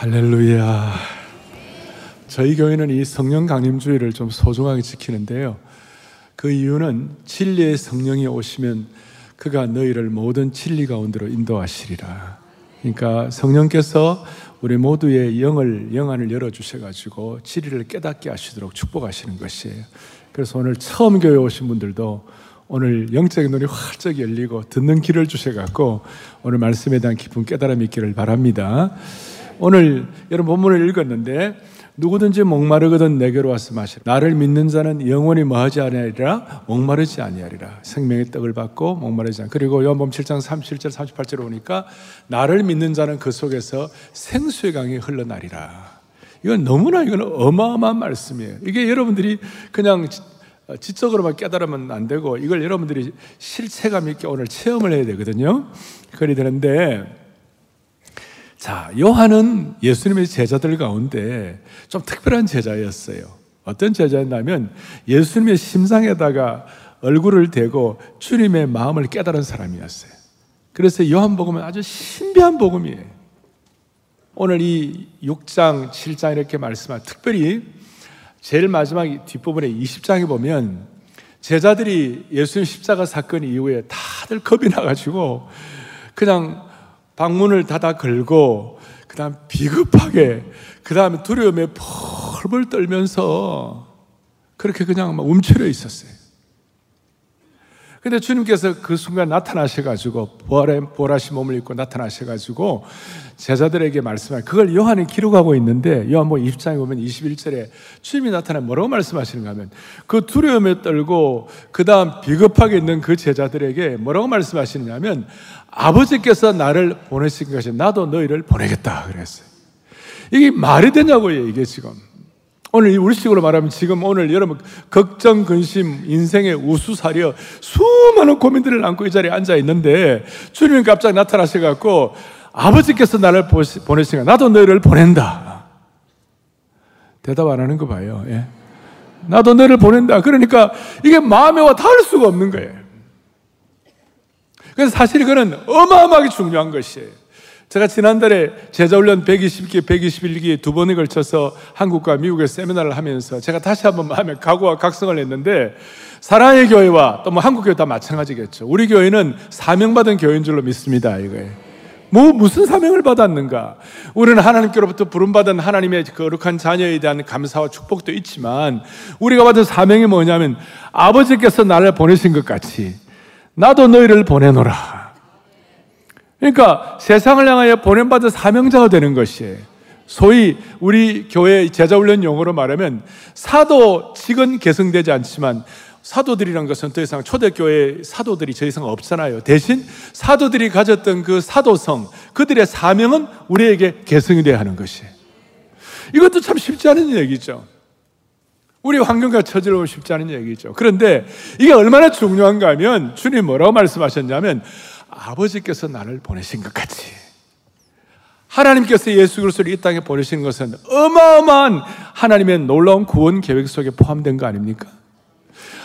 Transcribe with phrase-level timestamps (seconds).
[0.00, 0.92] 할렐루야.
[2.28, 5.56] 저희 교회는 이 성령 강림주의를 좀 소중하게 지키는데요.
[6.36, 8.86] 그 이유는 진리의 성령이 오시면
[9.36, 12.38] 그가 너희를 모든 진리 가운데로 인도하시리라.
[12.80, 14.24] 그러니까 성령께서
[14.60, 19.82] 우리 모두의 영을 영안을 열어 주셔 가지고 진리를 깨닫게 하시도록 축복하시는 것이에요.
[20.30, 22.24] 그래서 오늘 처음 교회 오신 분들도
[22.68, 26.02] 오늘 영적인 눈이 활짝 열리고 듣는 길을 주셔 갖고
[26.44, 28.94] 오늘 말씀에 대한 깊은 깨달음이 있기를 바랍니다.
[29.60, 31.56] 오늘 여러분 본문을 읽었는데
[31.96, 34.02] 누구든지 목마르거든 내게로 와서 마시라.
[34.04, 37.80] 나를 믿는 자는 영원히 뭐하지 아니하리라 목마르지 아니하리라.
[37.82, 39.48] 생명의 떡을 받고 목마르지 않.
[39.48, 41.86] 그리고 요한복음 7장 37절 38절에 보니까
[42.28, 45.98] 나를 믿는 자는 그 속에서 생수의 강이 흘러나리라.
[46.44, 48.58] 이건 너무나 이건 어마어마한 말씀이에요.
[48.64, 49.38] 이게 여러분들이
[49.72, 50.06] 그냥
[50.78, 55.66] 지적으로만 깨달으면 안 되고 이걸 여러분들이 실체감 있게 오늘 체험을 해야 되거든요.
[56.16, 57.27] 그리 되는데
[58.58, 63.38] 자, 요한은 예수님의 제자들 가운데 좀 특별한 제자였어요.
[63.62, 64.72] 어떤 제자였냐면
[65.06, 66.66] 예수님의 심상에다가
[67.00, 70.10] 얼굴을 대고 주님의 마음을 깨달은 사람이었어요.
[70.72, 73.04] 그래서 요한복음은 아주 신비한 복음이에요.
[74.34, 77.62] 오늘 이 6장, 7장 이렇게 말씀한 특별히
[78.40, 80.86] 제일 마지막 뒷부분에 20장에 보면
[81.40, 85.48] 제자들이 예수님 십자가 사건 이후에 다들 겁이 나가지고
[86.14, 86.67] 그냥
[87.18, 90.44] 방문을 닫아 걸고 그 다음 비급하게
[90.84, 93.88] 그 다음에 두려움에 펄펄 떨면서
[94.56, 96.17] 그렇게 그냥 막 움츠려 있었어요.
[98.00, 100.38] 근데 주님께서 그 순간 나타나셔가지고
[100.96, 102.84] 보라신 몸을 입고 나타나셔가지고
[103.36, 107.68] 제자들에게 말씀하 그걸 요한이 기록하고 있는데 요한복 20장에 보면 21절에
[108.00, 109.70] 주님이 나타나 뭐라고 말씀하시는가 하면
[110.06, 115.26] 그 두려움에 떨고 그 다음 비겁하게 있는 그 제자들에게 뭐라고 말씀하시느냐면
[115.70, 119.46] 아버지께서 나를 보내신 것이 나도 너희를 보내겠다 그랬어요.
[120.30, 122.07] 이게 말이 되냐고요 이게 지금.
[122.70, 124.58] 오늘 우리식으로 말하면 지금 오늘 여러분
[124.90, 132.14] 걱정, 근심, 인생의 우수사려 수많은 고민들을 안고 이 자리에 앉아 있는데 주님이 갑자기 나타나셔갖고
[132.52, 135.64] 아버지께서 나를 보내시니까 나도 너희를 보낸다.
[137.22, 138.24] 대답 안 하는 거 봐요.
[138.28, 138.46] 예.
[139.26, 140.20] 나도 너를 보낸다.
[140.20, 140.72] 그러니까
[141.04, 142.72] 이게 마음에 와 닿을 수가 없는 거예요.
[144.74, 147.08] 그래서 사실 이거는 어마어마하게 중요한 것이에요.
[147.68, 154.08] 제가 지난달에 제자훈련 120기, 121기 두 번에 걸쳐서 한국과 미국의 세미나를 하면서 제가 다시 한번
[154.08, 155.74] 마음에 각오와 각성을 했는데
[156.20, 158.66] 사랑의 교회와 또 뭐 한국 교회 다 마찬가지겠죠.
[158.66, 161.18] 우리 교회는 사명받은 교회인 줄로 믿습니다.
[161.18, 161.50] 이거예요.
[162.08, 163.76] 뭐 무슨 사명을 받았는가?
[164.14, 168.80] 우리는 하나님께로부터 부름받은 하나님의 거룩한 자녀에 대한 감사와 축복도 있지만
[169.20, 170.56] 우리가 받은 사명이 뭐냐면
[170.90, 172.94] 아버지께서 나를 보내신 것 같이
[173.52, 174.97] 나도 너희를 보내노라.
[176.38, 179.56] 그러니까 세상을 향하여 보냄받은 사명자가 되는 것이에요.
[180.06, 183.02] 소위 우리 교회 제자훈련 용어로 말하면
[183.34, 185.64] 사도직은 계승되지 않지만
[186.02, 189.40] 사도들이란 것은 더 이상 초대교회 사도들이 더 이상 없잖아요.
[189.40, 189.84] 대신
[190.14, 195.10] 사도들이 가졌던 그 사도성, 그들의 사명은 우리에게 계승이 돼야 하는 것이에요.
[196.14, 197.66] 이것도 참 쉽지 않은 얘기죠.
[198.82, 200.72] 우리 환경과 처지로 쉽지 않은 얘기죠.
[200.72, 201.26] 그런데
[201.58, 204.62] 이게 얼마나 중요한가 하면 주님 뭐라고 말씀하셨냐면
[205.10, 207.12] 아버지께서 나를 보내신 것 같이
[208.48, 211.82] 하나님께서 예수 그리스도를 이 땅에 보내신 것은 어마어마한
[212.14, 214.88] 하나님의 놀라운 구원 계획 속에 포함된 거 아닙니까?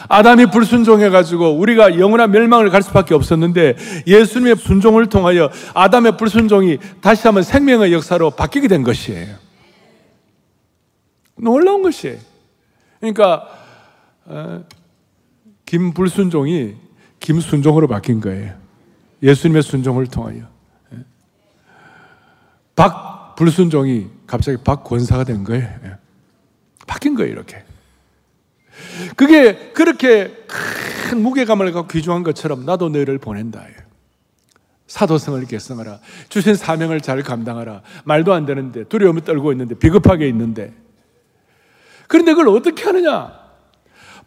[0.10, 3.76] 아담이 불순종해가지고 우리가 영원한 멸망을 갈 수밖에 없었는데
[4.06, 9.36] 예수님의 순종을 통하여 아담의 불순종이 다시 한번 생명의 역사로 바뀌게 된 것이에요.
[11.36, 12.18] 놀라운 것이에요.
[13.00, 13.48] 그러니까
[14.26, 14.64] 어,
[15.66, 16.76] 김불순종이
[17.20, 18.62] 김순종으로 바뀐 거예요.
[19.24, 20.44] 예수님의 순종을 통하여.
[20.94, 20.98] 예.
[22.76, 25.64] 박불순종이 갑자기 박 권사가 된 거예요.
[25.64, 25.98] 예.
[26.86, 27.64] 바뀐 거예요, 이렇게.
[29.16, 30.36] 그게 그렇게
[31.08, 33.66] 큰 무게감을 갖고 귀중한 것처럼 나도 너희를 보낸다.
[34.88, 36.00] 사도성을 개성하라.
[36.30, 37.82] 주신 사명을 잘 감당하라.
[38.04, 40.74] 말도 안 되는데, 두려움을 떨고 있는데, 비겁하게 있는데.
[42.08, 43.43] 그런데 그걸 어떻게 하느냐?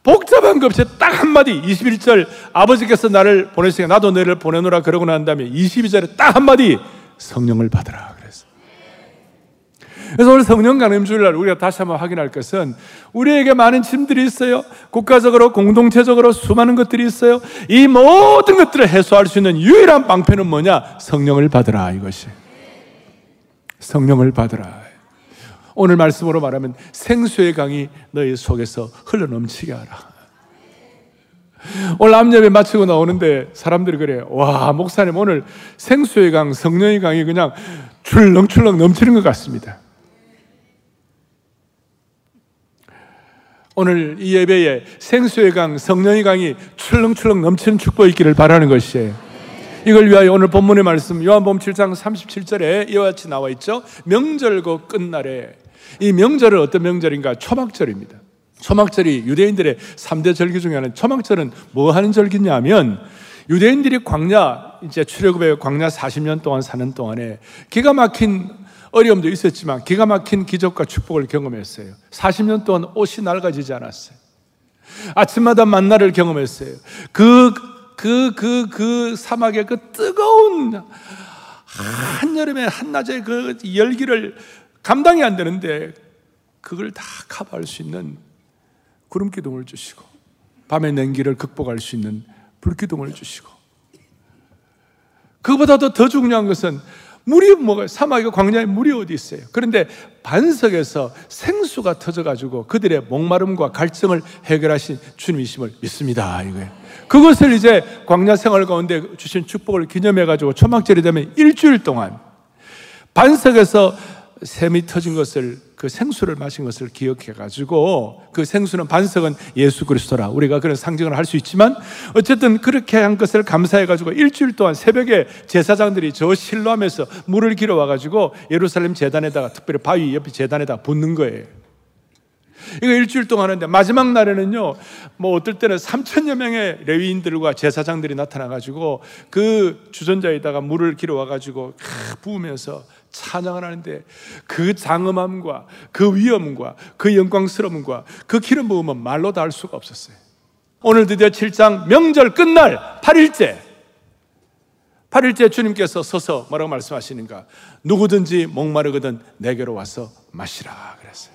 [0.07, 5.51] 복잡한 것 없이 딱 한마디, 21절, 아버지께서 나를 보내시니까 나도 너희를 보내노라 그러고 난 다음에
[5.51, 6.79] 22절에 딱 한마디,
[7.19, 8.17] 성령을 받으라.
[10.15, 12.75] 그래서 오늘 성령 강림 주일날 우리가 다시 한번 확인할 것은
[13.13, 14.65] 우리에게 많은 짐들이 있어요.
[14.91, 17.41] 국가적으로 공동체적으로 수많은 것들이 있어요.
[17.69, 20.99] 이 모든 것들을 해소할 수 있는 유일한 방패는 뭐냐?
[21.01, 22.29] 성령을 받으라 이것이.
[23.81, 24.86] 성령을 받으라.
[25.77, 30.17] 오늘 말씀으로 말하면 생수의 강이 너희 속에서 흘러넘치게 하라.
[31.99, 34.27] 오늘 암예배 마치고 나오는데 사람들이 그래요.
[34.31, 35.45] 와, 목사님 오늘
[35.77, 37.53] 생수의 강, 성령의 강이 그냥
[38.03, 39.79] 출렁출렁 넘치는 것 같습니다.
[43.75, 49.15] 오늘 이 예배에 생수의 강, 성령의 강이 출렁출렁 넘치는 축복이 있기를 바라는 것이에요.
[49.87, 53.83] 이걸 위하여 오늘 본문의 말씀 요한복음 7장 37절에 이와 같이 나와 있죠.
[54.05, 55.55] 명절고 끝날에
[56.01, 57.37] 이 명절은 어떤 명절인가?
[57.37, 58.19] 초막절입니다.
[58.61, 63.01] 초막절이 유대인들의 3대 절기 중에 하나는 초막절은 뭐 하는 절기냐면
[63.49, 67.39] 유대인들이 광야 이제 출애굽의 광야 40년 동안 사는 동안에
[67.71, 68.51] 기가 막힌
[68.91, 71.93] 어려움도 있었지만 기가 막힌 기적과 축복을 경험했어요.
[72.11, 74.17] 40년 동안 옷이 낡아지지 않았어요.
[75.15, 76.77] 아침마다 만나를 경험했어요.
[77.13, 77.53] 그,
[77.97, 80.83] 그, 그, 그 사막의 그 뜨거운
[82.21, 84.37] 한여름의 한낮의 그 열기를
[84.87, 85.93] 감당이 안 되는데
[86.61, 88.19] 그걸 다 커버할 수 있는
[89.09, 90.05] 구름 기둥을 주시고
[90.69, 92.23] 밤의 냉기를 극복할 수 있는
[92.61, 93.51] 불 기둥을 주시고
[95.43, 96.79] 그보다도 더 중요한 것은
[97.25, 99.41] 물이 뭐가 사막의 광야에 물이 어디 있어요?
[99.51, 99.89] 그런데
[100.23, 106.41] 반석에서 생수가 터져가지고 그들의 목마름과 갈증을 해결하신 주님이심을 믿습니다.
[106.45, 106.71] 이거예요.
[107.09, 112.21] 그것을 이제 광야 생활 가운데 주신 축복을 기념해가지고 초막절이 되면 일주일 동안
[113.15, 120.29] 반석에서 샘이 터진 것을 그 생수를 마신 것을 기억해 가지고 그 생수는 반석은 예수 그리스도라
[120.29, 121.75] 우리가 그런 상징을 할 수 있지만
[122.15, 127.87] 어쨌든 그렇게 한 것을 감사해 가지고 일주일 동안 새벽에 제사장들이 저 실로하면서 물을 길어 와
[127.87, 131.45] 가지고 예루살렘 재단에다가 특별히 바위 옆에 재단에다 붓는 거예요.
[132.83, 134.75] 이거 일주일 동안 하는데 마지막 날에는요,
[135.19, 141.75] 뭐 어떨 때는 3천여 명의 레위인들과 제사장들이 나타나가지고 그 주전자에다가 물을 길어 와가지고
[142.23, 142.85] 부으면서
[143.23, 144.05] 찬양을 하는데
[144.47, 150.17] 그 장엄함과 그 위엄과 그 영광스러움과 그 기름 부음은 말로 다 할 수가 없었어요.
[150.83, 153.59] 오늘 드디어 7장 명절 끝날 8일째
[155.11, 157.47] 8일째 주님께서 서서 뭐라고 말씀하시는가?
[157.85, 161.35] 누구든지 목마르거든 내게로 와서 마시라 그랬어요.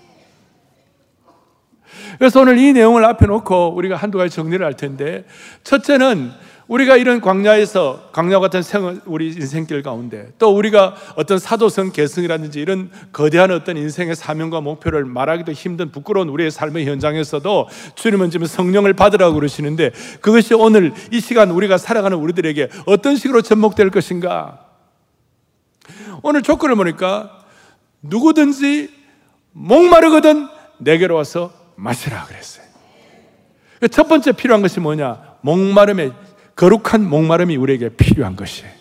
[2.20, 5.26] 그래서 오늘 이 내용을 앞에 놓고 우리가 한두 가지 정리를 할 텐데
[5.64, 6.32] 첫째는
[6.72, 12.90] 우리가 이런 광야에서 광야 같은 생 우리 인생길 가운데 또 우리가 어떤 사도성 계승이라든지 이런
[13.12, 19.36] 거대한 어떤 인생의 사명과 목표를 말하기도 힘든 부끄러운 우리의 삶의 현장에서도 주님은 지금 성령을 받으라고
[19.36, 19.92] 그러시는데
[20.22, 24.66] 그것이 오늘 이 시간 우리가 살아가는 우리들에게 어떤 식으로 접목될 것인가?
[26.24, 27.44] 오늘 조건을 보니까
[28.02, 28.90] 누구든지
[29.52, 30.48] 목마르거든
[30.78, 32.66] 내게로 와서 마시라 그랬어요.
[33.92, 35.32] 첫 번째 필요한 것이 뭐냐?
[35.42, 36.12] 목마름에
[36.56, 38.72] 거룩한 목마름이 우리에게 필요한 것이에요.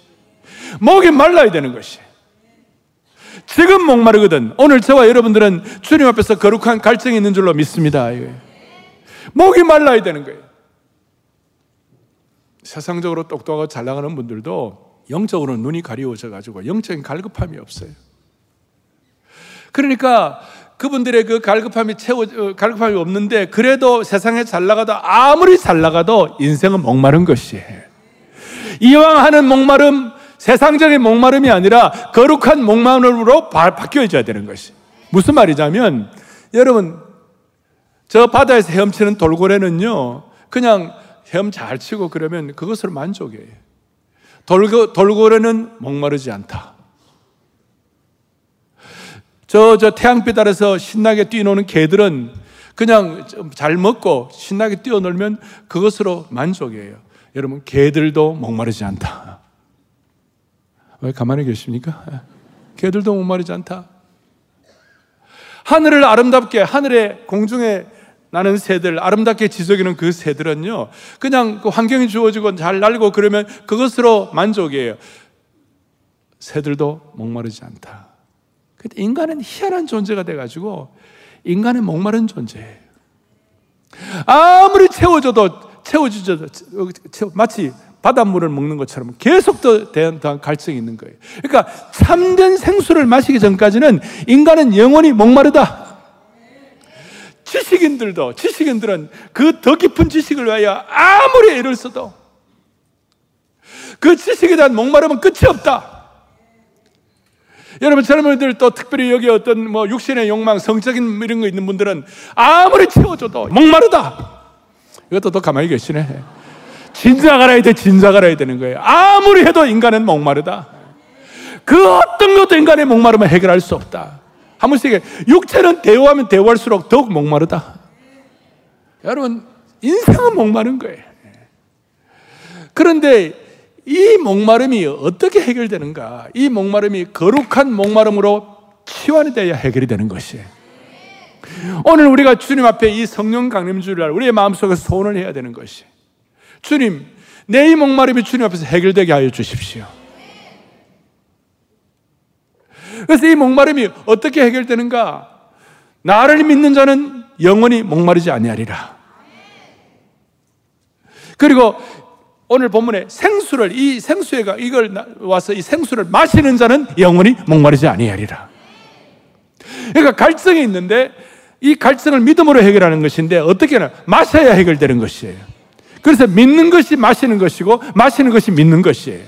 [0.80, 2.04] 목이 말라야 되는 것이에요.
[3.46, 4.54] 지금 목마르거든.
[4.58, 8.08] 오늘 저와 여러분들은 주님 앞에서 거룩한 갈증이 있는 줄로 믿습니다.
[9.32, 10.40] 목이 말라야 되는 거예요.
[12.62, 17.90] 세상적으로 똑똑하고 잘 나가는 분들도 영적으로 눈이 가리워져 가지고 영적인 갈급함이 없어요.
[19.72, 20.40] 그러니까
[20.80, 26.80] 그분들의 그 갈급함이 채워 어, 갈급함이 없는데 그래도 세상에 잘 나가도 아무리 잘 나가도 인생은
[26.80, 27.82] 목마른 것이에요.
[28.80, 34.72] 이왕 하는 목마름 세상적인 목마름이 아니라 거룩한 목마름으로 바뀌어져야 되는 것이.
[35.10, 36.10] 무슨 말이냐면
[36.54, 36.98] 여러분
[38.08, 40.94] 저 바다에서 헤엄치는 돌고래는요 그냥
[41.28, 43.52] 헤엄 잘 치고 그러면 그것으로 만족해요.
[44.46, 46.72] 돌고, 돌고래는 목마르지 않다.
[49.50, 52.30] 저, 저 태양빛 아래서 신나게 뛰노는 개들은
[52.76, 56.96] 그냥 잘 먹고 신나게 뛰어놀면 그것으로 만족이에요.
[57.34, 59.40] 여러분, 개들도 목마르지 않다.
[61.00, 62.22] 왜 가만히 계십니까?
[62.76, 63.88] 개들도 목마르지 않다.
[65.64, 67.86] 하늘을 아름답게, 하늘의 공중에
[68.30, 74.94] 나는 새들, 아름답게 지속이는 그 새들은요, 그냥 그 환경이 주어지고 잘 날고 그러면 그것으로 만족이에요.
[76.38, 78.09] 새들도 목마르지 않다.
[78.80, 80.88] 근데 인간은 희한한 존재가 돼가지고
[81.44, 82.78] 인간은 목마른 존재예요.
[84.24, 86.46] 아무리 채워줘도 채워주죠.
[87.34, 91.14] 마치 바닷물을 먹는 것처럼 계속 더 대한 갈증이 있는 거예요.
[91.42, 95.98] 그러니까 참된 생수를 마시기 전까지는 인간은 영원히 목마르다.
[97.44, 102.14] 지식인들도, 지식인들은 그 더 깊은 지식을 위하여 아무리 애를 써도
[103.98, 105.99] 그 지식에 대한 목마름은 끝이 없다.
[107.80, 112.86] 여러분 젊은이들 또 특별히 여기 어떤 뭐 육신의 욕망, 성적인 이런 거 있는 분들은 아무리
[112.86, 114.40] 채워줘도 목마르다.
[115.10, 116.22] 이것도 또 가만히 계시네.
[116.92, 118.78] 진작 알아야 돼, 진작 알아야 되는 거예요.
[118.80, 120.68] 아무리 해도 인간은 목마르다.
[121.64, 124.20] 그 어떤 것도 인간의 목마름을 해결할 수 없다.
[124.58, 127.80] 한 번씩 육체는 대화하면 대화할수록 더욱 목마르다.
[129.04, 129.46] 여러분
[129.80, 131.02] 인생은 목마른 거예요.
[132.74, 133.32] 그런데
[133.86, 136.28] 이 목마름이 어떻게 해결되는가?
[136.34, 138.46] 이 목마름이 거룩한 목마름으로
[138.86, 140.44] 치환이 돼야 해결이 되는 것이에요.
[141.84, 145.84] 오늘 우리가 주님 앞에 이 성령 강림주를 우리의 마음속에 소원을 해야 되는 것이
[146.62, 147.06] 주님,
[147.46, 149.86] 내 이 목마름이 주님 앞에서 해결되게 하여 주십시오.
[153.06, 155.40] 그래서 이 목마름이 어떻게 해결되는가?
[156.02, 158.98] 나를 믿는 자는 영원히 목마르지 아니하리라.
[161.38, 161.76] 그리고
[162.52, 168.48] 오늘 본문에 생수를 이 생수에가 이걸 와서 이 생수를 마시는 자는 영원히 목마르지 아니하리라.
[169.92, 171.12] 그러니까 갈증이 있는데
[171.60, 175.36] 이 갈증을 믿음으로 해결하는 것인데 어떻게 하나 마셔야 해결되는 것이에요.
[176.02, 179.20] 그래서 믿는 것이 마시는 것이고 마시는 것이 믿는 것이에요.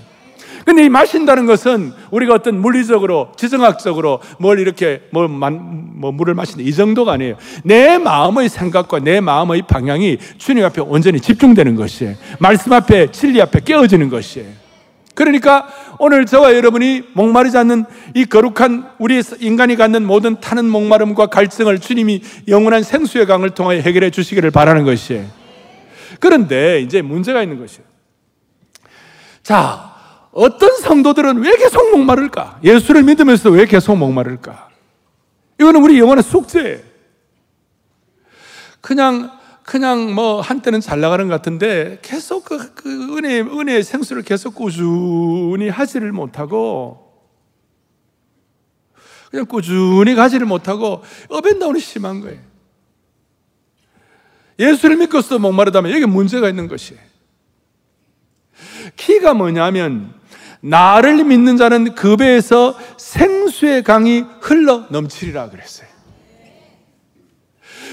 [0.64, 6.72] 근데 이 마신다는 것은 우리가 어떤 물리적으로, 지정학적으로 뭘 이렇게 뭐, 뭐 물을 마시는 이
[6.72, 7.36] 정도가 아니에요.
[7.64, 12.14] 내 마음의 생각과 내 마음의 방향이 주님 앞에 온전히 집중되는 것이에요.
[12.38, 14.62] 말씀 앞에, 진리 앞에 깨어지는 것이에요.
[15.14, 21.80] 그러니까 오늘 저와 여러분이 목마르지 않는 이 거룩한 우리 인간이 갖는 모든 타는 목마름과 갈증을
[21.80, 25.26] 주님이 영원한 생수의 강을 통하여 해결해 주시기를 바라는 것이에요.
[26.18, 27.84] 그런데 이제 문제가 있는 것이에요.
[29.42, 29.91] 자,
[30.32, 32.60] 어떤 성도들은 왜 계속 목마를까?
[32.64, 34.70] 예수를 믿으면서 왜 계속 목마를까?
[35.60, 36.80] 이거는 우리 영혼의 숙제예요.
[38.80, 39.30] 그냥,
[39.62, 45.68] 그냥 뭐 한때는 잘 나가는 것 같은데 계속 그, 그 은혜, 은혜의 생수를 계속 꾸준히
[45.68, 47.12] 하지를 못하고
[49.30, 52.40] 그냥 꾸준히 가지를 못하고 업앤다운이 심한 거예요.
[54.58, 57.00] 예수를 믿고서 목마르다면 여기 문제가 있는 것이에요.
[58.96, 60.21] 키가 뭐냐면
[60.62, 65.88] 나를 믿는 자는 그 배에서 생수의 강이 흘러 넘치리라 그랬어요.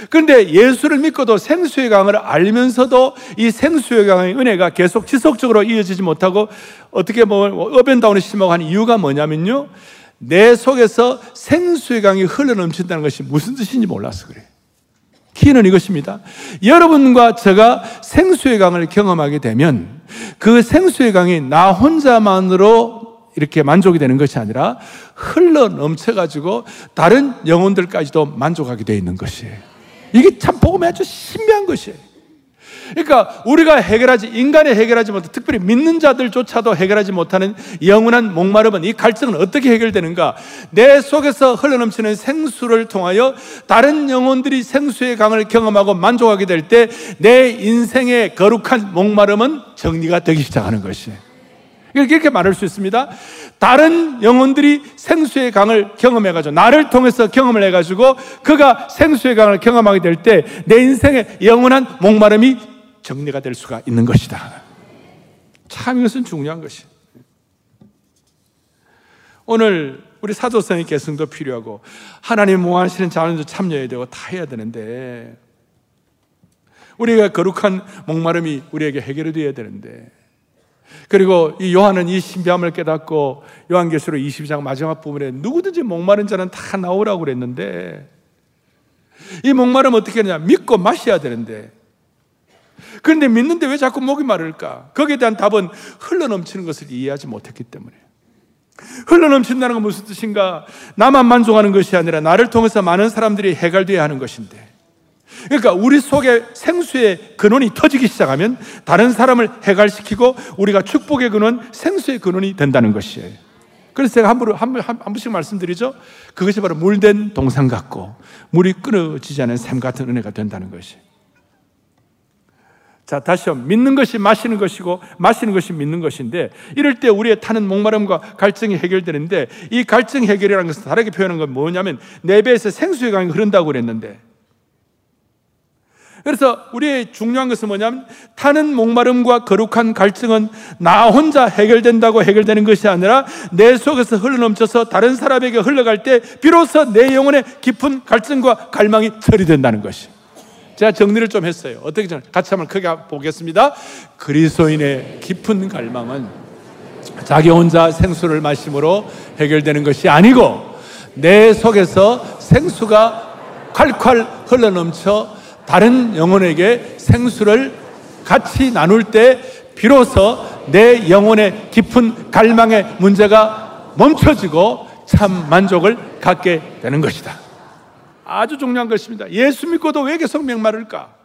[0.10, 6.48] 그런데 예수를 믿고도 생수의 강을 알면서도 이 생수의 강의 은혜가 계속 지속적으로 이어지지 못하고
[6.92, 9.68] 어떻게 보면 up and down이 심하고 한 이유가 뭐냐면요.
[10.20, 14.46] 내 속에서 생수의 강이 흘러 넘친다는 것이 무슨 뜻인지 몰라서 그래요.
[15.34, 16.20] key는 이것입니다.
[16.64, 20.02] 여러분과 제가 생수의 강을 경험하게 되면
[20.38, 24.78] 그 생수의 강이 나 혼자만으로 이렇게 만족이 되는 것이 아니라
[25.16, 29.56] 흘러 넘쳐가지고 다른 영혼들까지도 만족하게 되어 있는 것이에요.
[30.14, 32.09] 이게 참 복음이 아주 신비한 것이에요.
[32.92, 37.56] 그러니까 우리가 해결하지 인간이 해결하지 못한 특별히 믿는 자들조차도 해결하지 못하는
[37.86, 40.36] 영원한 목마름은 이 갈증은 어떻게 해결되는가?
[40.72, 43.34] 내 속에서 흘러넘치는 생수를 통하여
[43.68, 50.82] 다른 영혼들이 생수의 강을 경험하고 만족하게 될 때 내 인생의 거룩한 목마름은 정리가 되기 시작하는
[50.82, 51.18] 것이에요.
[51.96, 53.10] 이렇게 말할 수 있습니다.
[53.58, 60.44] 다른 영혼들이 생수의 강을 경험해가지고, 나를 통해서 경험을 해가지고, 그가 생수의 강을 경험하게 될 때,
[60.66, 62.58] 내 인생의 영원한 목마름이
[63.10, 64.62] 정리가 될 수가 있는 것이다.
[65.68, 66.86] 참 이것은 중요한 것이.
[69.48, 71.82] 오늘 우리 사도성의 계승도 필요하고
[72.22, 75.40] 하나님 모하시는 자원도 참여해야 되고 다 해야 되는데
[77.00, 80.12] 우리가 거룩한 목마름이 우리에게 해결이 되어야 되는데
[81.08, 87.22] 그리고 이 요한은 이 신비함을 깨닫고 요한계시록 22장 마지막 부분에 누구든지 목마른 자는 다 나오라고
[87.22, 88.08] 그랬는데
[89.44, 91.79] 이 목마름 어떻게 하느냐 믿고 마셔야 되는데
[93.02, 94.92] 그런데 믿는데 왜 자꾸 목이 마를까?
[94.94, 95.70] 거기에 대한 답은
[96.00, 97.96] 흘러넘치는 것을 이해하지 못했기 때문에.
[99.08, 100.66] 흘러넘친다는 건 무슨 뜻인가?
[100.96, 104.70] 나만 만족하는 것이 아니라 나를 통해서 많은 사람들이 해결되어야 하는 것인데.
[105.46, 112.56] 그러니까 우리 속에 생수의 근원이 터지기 시작하면 다른 사람을 해갈시키고 우리가 축복의 근원, 생수의 근원이
[112.56, 113.32] 된다는 것이에요.
[113.94, 115.94] 그래서 제가 한, 번, 한, 번, 한 번씩 말씀드리죠.
[116.34, 118.16] 그것이 바로 물된 동상 같고
[118.52, 121.09] 물이 끊어지지 않은 샘 같은 은혜가 된다는 것이에요.
[123.10, 127.68] 자, 다시 한번 믿는 것이 마시는 것이고 마시는 것이 믿는 것인데 이럴 때 우리의 타는
[127.68, 133.32] 목마름과 갈증이 해결되는데 이 갈증 해결이라는 것은 다르게 표현한 건 뭐냐면 내 배에서 생수의 강이
[133.32, 134.20] 흐른다고 그랬는데.
[136.24, 143.26] 그래서 우리의 중요한 것은 뭐냐면 타는 목마름과 거룩한 갈증은 나 혼자 해결된다고 해결되는 것이 아니라
[143.52, 150.19] 내 속에서 흘러넘쳐서 다른 사람에게 흘러갈 때 비로소 내 영혼의 깊은 갈증과 갈망이 처리된다는 것이
[150.80, 151.82] 제가 정리를 좀 했어요.
[151.84, 153.76] 어떻게 전 같이 한번 크게 보겠습니다.
[154.16, 156.26] 그리스도인의 깊은 갈망은
[157.26, 159.06] 자기 혼자 생수를 마심으로
[159.42, 160.64] 해결되는 것이 아니고
[161.16, 167.74] 내 속에서 생수가 콸콸 흘러넘쳐 다른 영혼에게 생수를
[168.24, 169.38] 같이 나눌 때
[169.76, 177.39] 비로소 내 영혼의 깊은 갈망의 문제가 멈춰지고 참 만족을 갖게 되는 것이다.
[178.30, 179.30] 아주 중요한 것입니다.
[179.32, 181.20] 예수 믿고도 왜 계속 목마를까?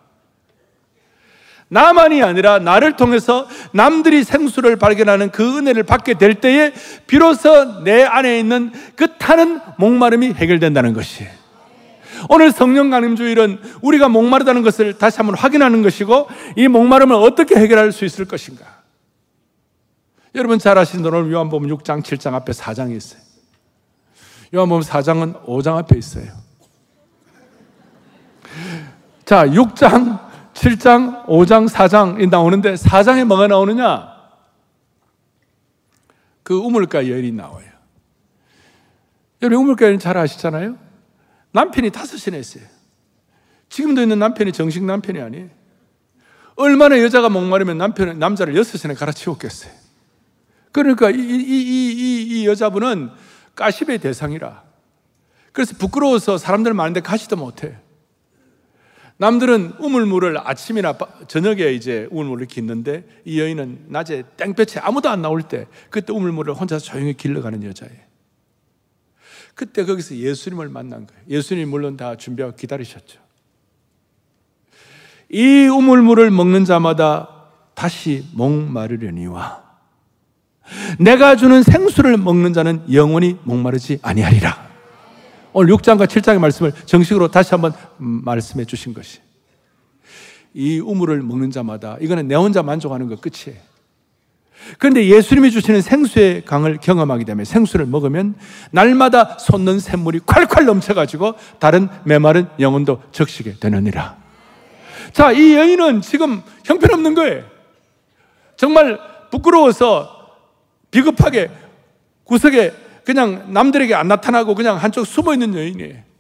[1.68, 6.73] 나만이 아니라 나를 통해서 남들이 생수를 발견하는 그 은혜를 받게 될 때에
[7.06, 11.30] 비로소 내 안에 있는 그 타는 목마름이 해결된다는 것이에요.
[12.28, 17.92] 오늘 성령 강림 주일은 우리가 목마르다는 것을 다시 한번 확인하는 것이고 이 목마름을 어떻게 해결할
[17.92, 18.64] 수 있을 것인가?
[20.34, 23.20] 여러분 잘 아시는 대로 요한복음 6장, 7장 앞에 4장이 있어요.
[24.54, 26.43] 요한복음 4장은 5장 앞에 있어요.
[29.25, 30.21] 자, 6장,
[30.52, 34.14] 7장, 5장, 4장이 나오는데 4장에 뭐가 나오느냐?
[36.43, 37.66] 그 우물가 여인이 나와요.
[39.43, 40.76] 여러분 우물가 여인 잘 아시잖아요?
[41.52, 42.64] 남편이 다섯이나 있어요.
[43.69, 45.49] 지금도 있는 남편이 정식 남편이 아니에요.
[46.57, 49.73] 얼마나 여자가 목마르면 남편은 남자를 여섯이나 갈아치웠겠어요.
[50.71, 53.11] 그러니까 이, 이, 이, 이, 여자분은
[53.54, 54.62] 까십의 대상이라.
[55.52, 57.76] 그래서 부끄러워서 사람들 많은데 가지도 못해.
[59.16, 60.97] 남들은 우물물을 아침이나
[61.28, 66.78] 저녁에 이제 우물물을 깃는데 이 여인은 낮에 땡볕에 아무도 안 나올 때 그때 우물물을 혼자
[66.78, 68.02] 조용히 길러가는 여자예요.
[69.54, 71.23] 그때 거기서 예수님을 만난 거예요.
[71.28, 73.21] 예수님 물론 다 준비하고 기다리셨죠.
[75.30, 77.28] 이 우물물을 먹는 자마다
[77.75, 79.62] 다시 목마르려니와
[80.99, 84.63] 내가 주는 생수를 먹는 자는 영원히 목마르지 아니하리라.
[85.54, 89.20] 오늘 6장과 7장의 말씀을 정식으로 다시 한번 말씀해 주신 것이
[90.52, 93.62] 이 우물을 먹는 자마다 이거는 내 혼자 만족하는 것 끝이에요.
[94.78, 98.34] 그런데 예수님이 주시는 생수의 강을 경험하게 되면 생수를 먹으면
[98.73, 104.16] 날마다 솟는 샘물이 콸콸 넘쳐가지고 다른 메마른 영혼도 적시게 되느니라.
[105.12, 107.44] 자, 이 여인은 지금 형편없는 거예요.
[108.56, 108.99] 정말
[109.30, 110.11] 부끄러워서
[110.90, 111.50] 비겁하게
[112.25, 116.14] 구석에 그냥 남들에게 안 나타나고 그냥 한쪽 숨어 있는 여인이에요.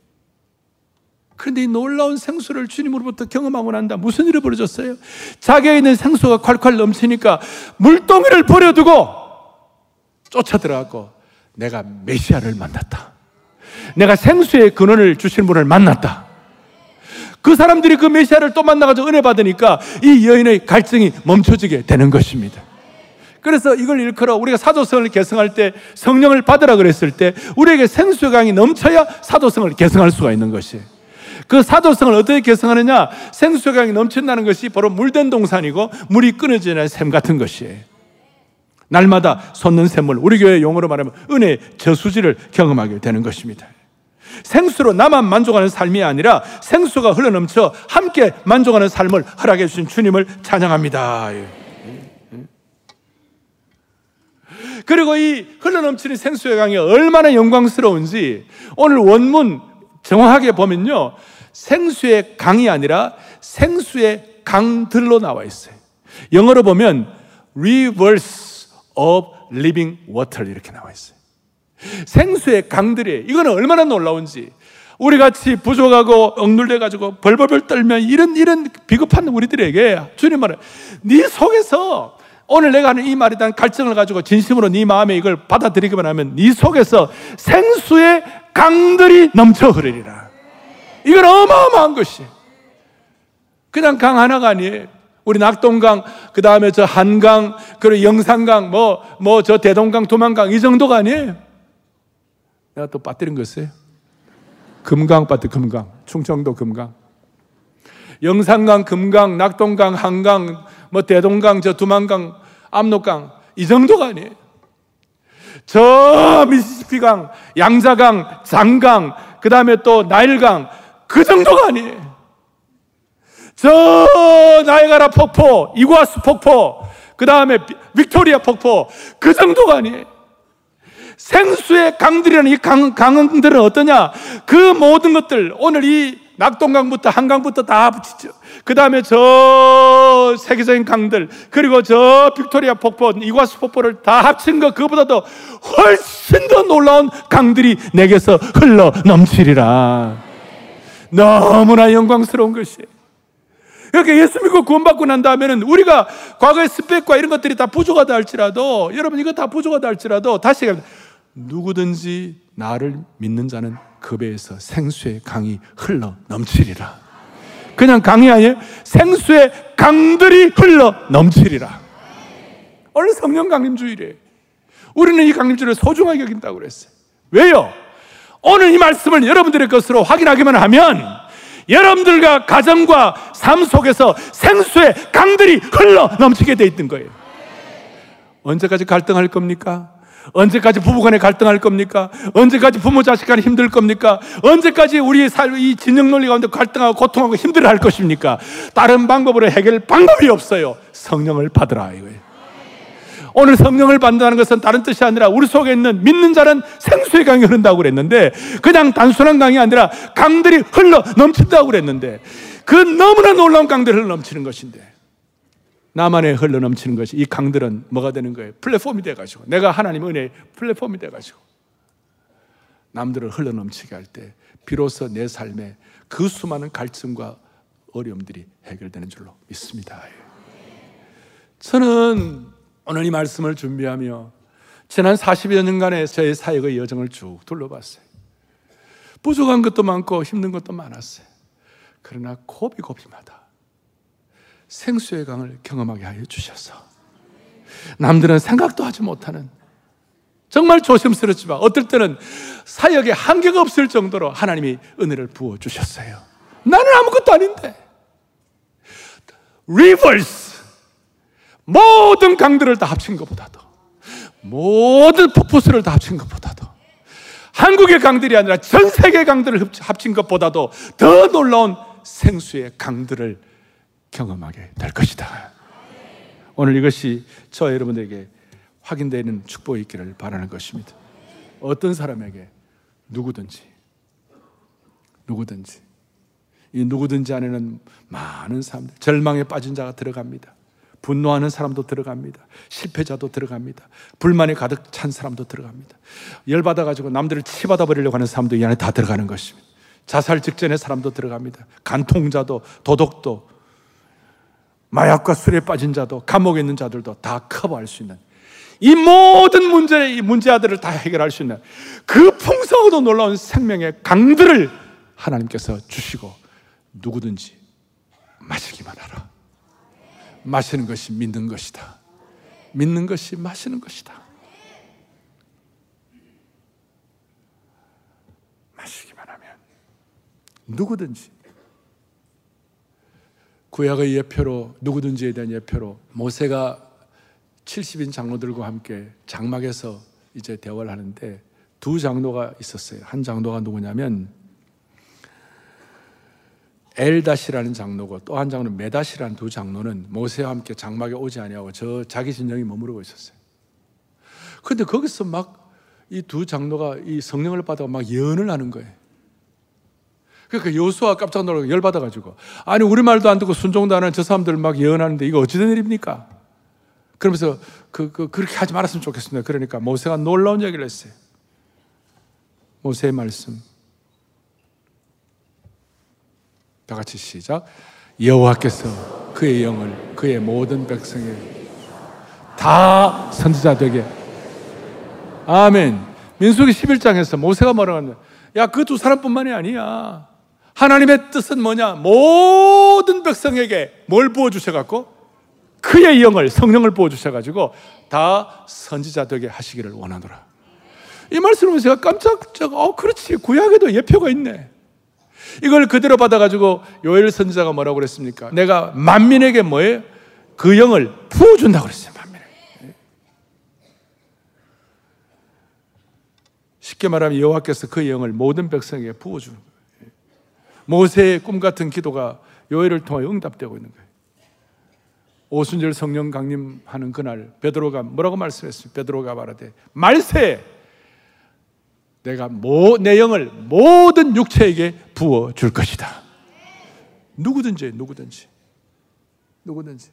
[1.36, 3.96] 그런데 이 놀라운 생수를 주님으로부터 경험하고 난다.
[3.96, 4.96] 무슨 일이 벌어졌어요?
[5.40, 7.40] 자기에 있는 생수가 콸콸 넘치니까
[7.78, 9.08] 물동이를 버려두고
[10.30, 11.10] 쫓아 들어가고
[11.54, 13.12] 내가 메시아를 만났다.
[13.96, 16.26] 내가 생수의 근원을 주신 분을 만났다.
[17.40, 22.62] 그 사람들이 그 메시아를 또 만나가지고 은혜 받으니까 이 여인의 갈증이 멈춰지게 되는 것입니다.
[23.44, 29.06] 그래서 이걸 일컬어 우리가 사도성을 개성할 때 성령을 받으라 그랬을 때 우리에게 생수의 강이 넘쳐야
[29.20, 30.82] 사도성을 개성할 수가 있는 것이에요.
[31.46, 33.10] 그 사도성을 어떻게 개성하느냐?
[33.32, 37.76] 생수강이 넘친다는 것이 바로 물된 동산이고 물이 끊어지는 샘 같은 것이에요.
[38.88, 43.66] 날마다 솟는 샘물, 우리 교회 용어로 말하면 은혜 저수지를 경험하게 되는 것입니다.
[44.42, 51.63] 생수로 나만 만족하는 삶이 아니라 생수가 흘러넘쳐 함께 만족하는 삶을 허락해 주신 주님을 찬양합니다.
[54.86, 58.46] 그리고 이 흘러넘치는 생수의 강이 얼마나 영광스러운지
[58.76, 59.60] 오늘 원문
[60.02, 61.14] 정확하게 보면요.
[61.52, 65.74] 생수의 강이 아니라 생수의 강들로 나와 있어요.
[66.32, 67.12] 영어로 보면
[67.56, 71.16] rivers of living water 이렇게 나와 있어요.
[72.06, 74.50] 생수의 강들이 이거는 얼마나 놀라운지
[74.98, 80.56] 우리 같이 부족하고 억눌려 가지고 벌벌벌 떨면 이런 이런 비겁한 우리들에게 주님 말은
[81.02, 82.16] 네 속에서
[82.56, 86.52] 오늘 내가 하는 이 말에 대한 갈증을 가지고 진심으로 네 마음에 이걸 받아들이기만 하면 네
[86.52, 88.22] 속에서 생수의
[88.54, 90.28] 강들이 넘쳐 흐르리라.
[91.04, 92.24] 이건 어마어마한 것이.
[93.72, 94.86] 그냥 강 하나가 아니에요.
[95.24, 100.98] 우리 낙동강, 그 다음에 저 한강, 그리고 영산강, 뭐, 뭐 저 대동강, 도만강, 이 정도가
[100.98, 101.34] 아니에요.
[102.76, 103.66] 내가 또 빠뜨린 거 있어요.
[104.84, 105.90] 금강 빠뜨, 금강.
[106.06, 106.94] 충청도 금강.
[108.22, 112.43] 영산강, 금강, 낙동강, 한강, 뭐 대동강, 저 두만강,
[112.74, 114.30] 압록강, 이 정도가 아니에요.
[115.66, 120.68] 저 미시시피강, 양자강, 장강, 그 다음에 또 나일강,
[121.06, 122.14] 그 정도가 아니에요.
[123.56, 126.80] 저 나이가라 폭포, 이구아스 폭포,
[127.16, 127.58] 그 다음에
[127.96, 130.04] 빅토리아 폭포, 그 정도가 아니에요.
[131.16, 134.12] 생수의 강들이라는 이 강, 강들은 어떠냐?
[134.44, 138.30] 그 모든 것들, 오늘 이 낙동강부터 한강부터 다 붙이죠.
[138.64, 145.04] 그 다음에 저 세계적인 강들, 그리고 저 빅토리아 폭포, 이과스 폭포를 다 합친 것, 그보다
[145.04, 150.16] 도 훨씬 더 놀라운 강들이 내게서 흘러 넘치리라.
[151.10, 152.94] 너무나 영광스러운 것이에요.
[153.92, 156.08] 이렇게 예수 믿고 구원받고 난 다음에는 우리가
[156.40, 160.74] 과거의 스펙과 이런 것들이 다 부족하다 할지라도 여러분 이거 다 부족하다 할지라도 다시
[161.36, 167.00] 누구든지 나를 믿는 자는 그 배에서 생수의 강이 흘러 넘치리라.
[167.74, 168.56] 그냥 강이 아니에요.
[168.84, 171.80] 생수의 강들이 흘러 넘치리라.
[172.92, 174.16] 오늘 성령 강림주일에
[174.94, 176.92] 우리는 이 강림주를 소중하게 여긴다고 그랬어요.
[177.30, 177.72] 왜요?
[178.42, 181.02] 오늘 이 말씀을 여러분들의 것으로 확인하기만 하면
[181.70, 187.08] 여러분들과 가정과 삶 속에서 생수의 강들이 흘러 넘치게 돼 있던 거예요.
[188.42, 189.93] 언제까지 갈등할 겁니까?
[190.32, 192.10] 언제까지 부부간에 갈등할 겁니까?
[192.32, 194.20] 언제까지 부모 자식 간에 힘들 겁니까?
[194.42, 198.38] 언제까지 우리 삶, 이 진영 논리 가운데 갈등하고 고통하고 힘들어 할 것입니까?
[198.72, 200.76] 다른 방법으로 해결 방법이 없어요.
[200.92, 202.24] 성령을 받으라 이거예요.
[203.34, 207.78] 오늘 성령을 받는다는 것은 다른 뜻이 아니라 우리 속에 있는 믿는 자는 생수의 강이 흐른다고
[207.78, 208.30] 그랬는데
[208.62, 212.20] 그냥 단순한 강이 아니라 강들이 흘러 넘친다고 그랬는데
[212.64, 214.93] 그 너무나 놀라운 강들이 흘러 넘치는 것인데
[215.94, 218.52] 나만에 흘러 넘치는 것이 이 강들은 뭐가 되는 거예요?
[218.60, 221.40] 플랫폼이 돼가지고 내가 하나님 은혜의 플랫폼이 돼가지고
[222.92, 224.34] 남들을 흘러 넘치게 할 때
[224.66, 225.76] 비로소 내 삶에
[226.08, 227.38] 그 수많은 갈증과
[227.92, 230.02] 어려움들이 해결되는 줄로 믿습니다.
[231.60, 232.46] 저는
[232.86, 234.32] 오늘 이 말씀을 준비하며
[234.88, 238.02] 지난 40여 년간의 저의 사역의 여정을 쭉 둘러봤어요.
[239.22, 241.26] 부족한 것도 많고 힘든 것도 많았어요.
[242.02, 243.43] 그러나 고비고비마다
[244.74, 246.74] 생수의 강을 경험하게 하여 주셔서
[247.98, 249.48] 남들은 생각도 하지 못하는
[250.48, 252.18] 정말 조심스럽지만 어떨 때는
[252.64, 256.18] 사역에 한계가 없을 정도로 하나님이 은혜를 부어 주셨어요.
[256.64, 257.76] 나는 아무것도 아닌데.
[259.66, 260.62] rivers
[261.64, 263.60] 모든 강들을 다 합친 것보다도
[264.42, 266.66] 모든 폭포수를 다 합친 것보다도
[267.54, 273.53] 한국의 강들이 아니라 전 세계 강들을 합친 것보다도 더 놀라운 생수의 강들을
[274.14, 275.52] 경험하게 될 것이다.
[276.54, 278.28] 오늘 이것이 저 여러분에게
[278.80, 280.92] 확인되는 축복이 있기를 바라는 것입니다.
[281.60, 282.48] 어떤 사람에게
[283.08, 283.62] 누구든지
[285.26, 285.80] 누구든지
[286.72, 290.54] 이 누구든지 안에는 많은 사람들 절망에 빠진 자가 들어갑니다.
[291.02, 292.40] 분노하는 사람도 들어갑니다.
[292.68, 293.88] 실패자도 들어갑니다.
[294.18, 295.96] 불만이 가득 찬 사람도 들어갑니다.
[296.48, 299.66] 열받아 가지고 남들을 치받아 버리려고 하는 사람도 이 안에 다 들어가는 것입니다.
[300.06, 301.66] 자살 직전의 사람도 들어갑니다.
[301.82, 303.53] 간통자도 도덕도
[304.94, 308.16] 마약과 술에 빠진 자도 감옥에 있는 자들도 다 커버할 수 있는
[308.78, 311.60] 이 모든 문제, 이 문제아들을 다 해결할 수 있는
[312.06, 314.70] 그 풍성하고 놀라운 생명의 강들을
[315.16, 316.32] 하나님께서 주시고
[316.92, 317.56] 누구든지
[318.38, 319.28] 마시기만 하라.
[320.44, 321.98] 마시는 것이 믿는 것이다.
[322.72, 324.22] 믿는 것이 마시는 것이다.
[328.76, 329.56] 마시기만 하면
[330.68, 331.33] 누구든지
[333.74, 336.78] 구약의 예표로 누구든지에 대한 예표로 모세가
[337.64, 340.00] 70인 장로들과 함께 장막에서
[340.34, 341.42] 이제 대화를 하는데
[341.80, 343.00] 두 장로가 있었어요.
[343.02, 344.28] 한 장로가 누구냐면
[346.96, 352.32] 엘다시라는 장로고 또 한 장로는 메다시라는 두 장로는 모세와 함께 장막에 오지 아니하고 저 자기
[352.32, 353.36] 진영에 머무르고 있었어요.
[354.62, 355.64] 근데 거기서 막
[356.10, 358.88] 이 두 장로가 이 성령을 받아 막 예언을 하는 거예요.
[360.58, 364.56] 그러니까 여수와 깜짝 놀라고 열받아가지고 아니 우리 말도 안 듣고 순종도 안 하는 저 사람들
[364.56, 366.28] 막 예언하는데 이거 어찌된 일입니까?
[367.18, 367.58] 그러면서
[367.90, 369.46] 그, 그 그렇게 하지 말았으면 좋겠습니다.
[369.46, 371.12] 그러니까 모세가 놀라운 얘기를 했어요.
[372.82, 373.62] 모세의 말씀.
[376.86, 377.64] 다 같이 시작.
[378.20, 381.34] 여호와께서 그의 영을 그의 모든 백성에
[382.58, 384.04] 다 선지자 되게.
[385.46, 386.00] 아멘.
[386.38, 388.16] 민수기 11장에서 모세가 뭐라고 하냐.
[388.56, 390.33] 야, 그 두 사람뿐만이 아니야.
[390.74, 391.94] 하나님의 뜻은 뭐냐?
[391.94, 395.14] 모든 백성에게 뭘 부어주셔갖고?
[395.80, 397.74] 그의 영을, 성령을 부어주셔가지고
[398.08, 400.44] 다 선지자 되게 하시기를 원하노라.
[401.30, 402.40] 이 말씀을 제가 깜짝,
[402.72, 403.36] 어, 그렇지.
[403.36, 404.70] 구약에도 예표가 있네.
[405.62, 408.50] 이걸 그대로 받아가지고 요엘 선지자가 뭐라고 그랬습니까?
[408.50, 410.02] 내가 만민에게 뭐예요?
[410.56, 412.14] 그 영을 부어준다고 그랬어요.
[416.84, 419.73] 쉽게 말하면 여호와께서 그 영을 모든 백성에게 부어주는 거예요.
[420.86, 424.04] 모세의 꿈 같은 기도가 요엘을 통해 응답되고 있는 거예요.
[425.50, 428.94] 오순절 성령 강림하는 그날 베드로가 뭐라고 말씀했습니까?
[428.94, 430.64] 베드로가 말하되 말세
[432.24, 436.22] 내가 모, 내 영을 모든 육체에게 부어 줄 것이다.
[437.36, 438.48] 누구든지 누구든지
[439.64, 440.10] 누구든지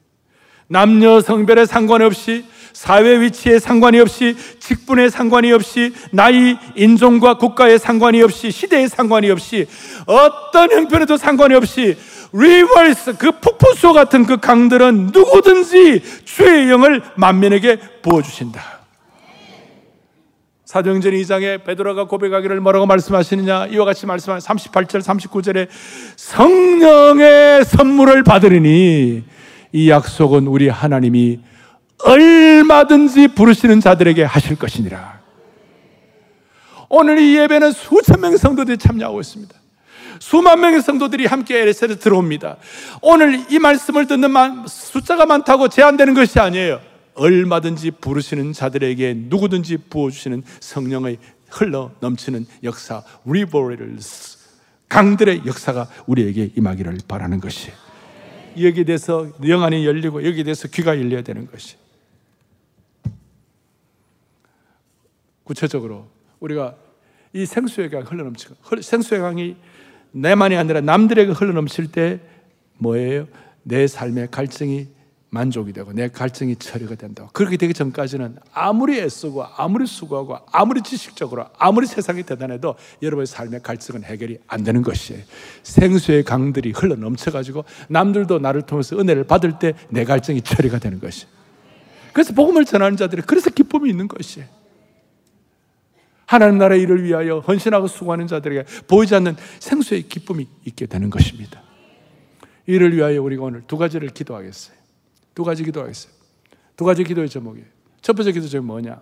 [0.72, 8.52] 남녀 성별에 상관없이 사회 위치에 상관이 없이 직분에 상관이 없이 나이 인종과 국가에 상관이 없이
[8.52, 9.68] 시대에 상관이 없이
[10.06, 11.98] 어떤 형편에도 상관이 없이
[12.32, 18.62] rivers 그 폭포수 같은 그 강들은 누구든지 주의 영을 만민에게 부어 주신다.
[20.64, 25.68] 사도행전 2장에 베드로가 고백하기를 뭐라고 말씀하시느냐 이와 같이 말씀하는 38절 39절에
[26.16, 29.41] 성령의 선물을 받으리니
[29.72, 31.40] 이 약속은 우리 하나님이
[32.04, 35.22] 얼마든지 부르시는 자들에게 하실 것이니라.
[36.90, 39.56] 오늘 이 예배는 수천 명의 성도들이 참여하고 있습니다.
[40.20, 42.58] 수만 명의 성도들이 함께 LS에 들어옵니다.
[43.02, 46.80] 오늘 이 말씀을 듣는 숫자가 많다고 제한되는 것이 아니에요.
[47.16, 51.18] 얼마든지 부르시는 자들에게 누구든지 부어주시는 성령의
[51.50, 54.38] 흘러 넘치는 역사, 리버럴스,
[54.90, 57.72] 강들의 역사가 우리에게 임하기를 바라는 것이
[58.60, 61.78] 여기에 대해서 영안이 열리고 여기에 대해서 귀가 열려야 되는 것이
[65.44, 66.08] 구체적으로
[66.40, 66.76] 우리가
[67.34, 69.56] 이 생수의 강 흘러넘치고 생수의 강이
[70.12, 72.20] 내만이 아니라 남들에게 흘러넘칠 때
[72.78, 73.28] 뭐예요?
[73.64, 74.88] 내 삶의 갈증이
[75.32, 77.30] 만족이 되고 내 갈증이 처리가 된다고.
[77.32, 84.04] 그렇게 되기 전까지는 아무리 애쓰고 아무리 수고하고 아무리 지식적으로 아무리 세상이 대단해도 여러분의 삶의 갈증은
[84.04, 85.24] 해결이 안 되는 것이에요.
[85.64, 91.26] 생수의 강들이 흘러 넘쳐가지고 남들도 나를 통해서 은혜를 받을 때 내 갈증이 처리가 되는 것이.
[92.12, 94.48] 그래서 복음을 전하는 자들이 그래서 기쁨이 있는 것이에요.
[96.26, 101.62] 하나님 나라의 일을 위하여 헌신하고 수고하는 자들에게 보이지 않는 생수의 기쁨이 있게 되는 것입니다.
[102.68, 104.81] 이를 위하여 우리가 오늘 두 가지를 기도하겠어요.
[105.34, 106.12] 두 가지 기도하겠어요.
[106.76, 107.68] 두 가지 기도의 제목이에요.
[108.02, 109.02] 첫 번째 기도 제목이 뭐냐?